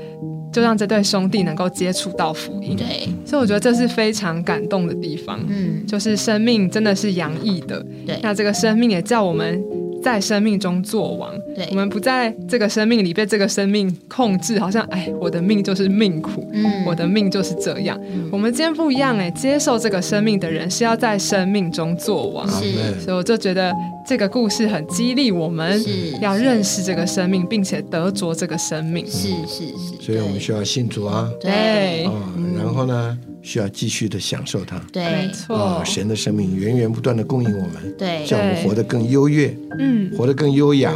[0.53, 5.40] 就让这对兄弟能够接触到福音，对，所以我觉得这是非常感动的地方。
[5.48, 9.62] 嗯，就是生命真的是洋溢的，对，那这个生命也叫我们。
[10.03, 17.98] 在生命中做王，对，我们不在这个生命里被这个生命控制，好像哎，我的命就是命苦，嗯，我的命就是这样。
[18.30, 23.72] 我们今天不一样哎，接受这个生命的人是要在生命中做王，是，所以我就觉得
[24.07, 25.82] 这个故事很激励我们，
[26.20, 32.12] 要认识这个生命，并且得着这个生命，是是是，所以我们需要信主啊，对，啊，
[32.59, 33.18] 然后呢？
[33.43, 35.82] 需要继续的享受它，对，没错。
[35.84, 40.93] 神的生命源源不断的供应我们，对，叫我们活得更优越，嗯，活得更优雅，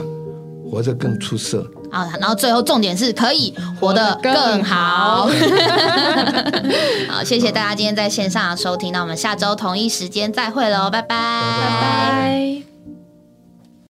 [0.71, 1.67] 活得更出色。
[1.91, 5.29] 啊，然后最后重点是可以活得更好。
[7.09, 12.74] 好，谢谢大家今天在线上的收听，那我们下周同一时间再会喽，拜拜，拜拜。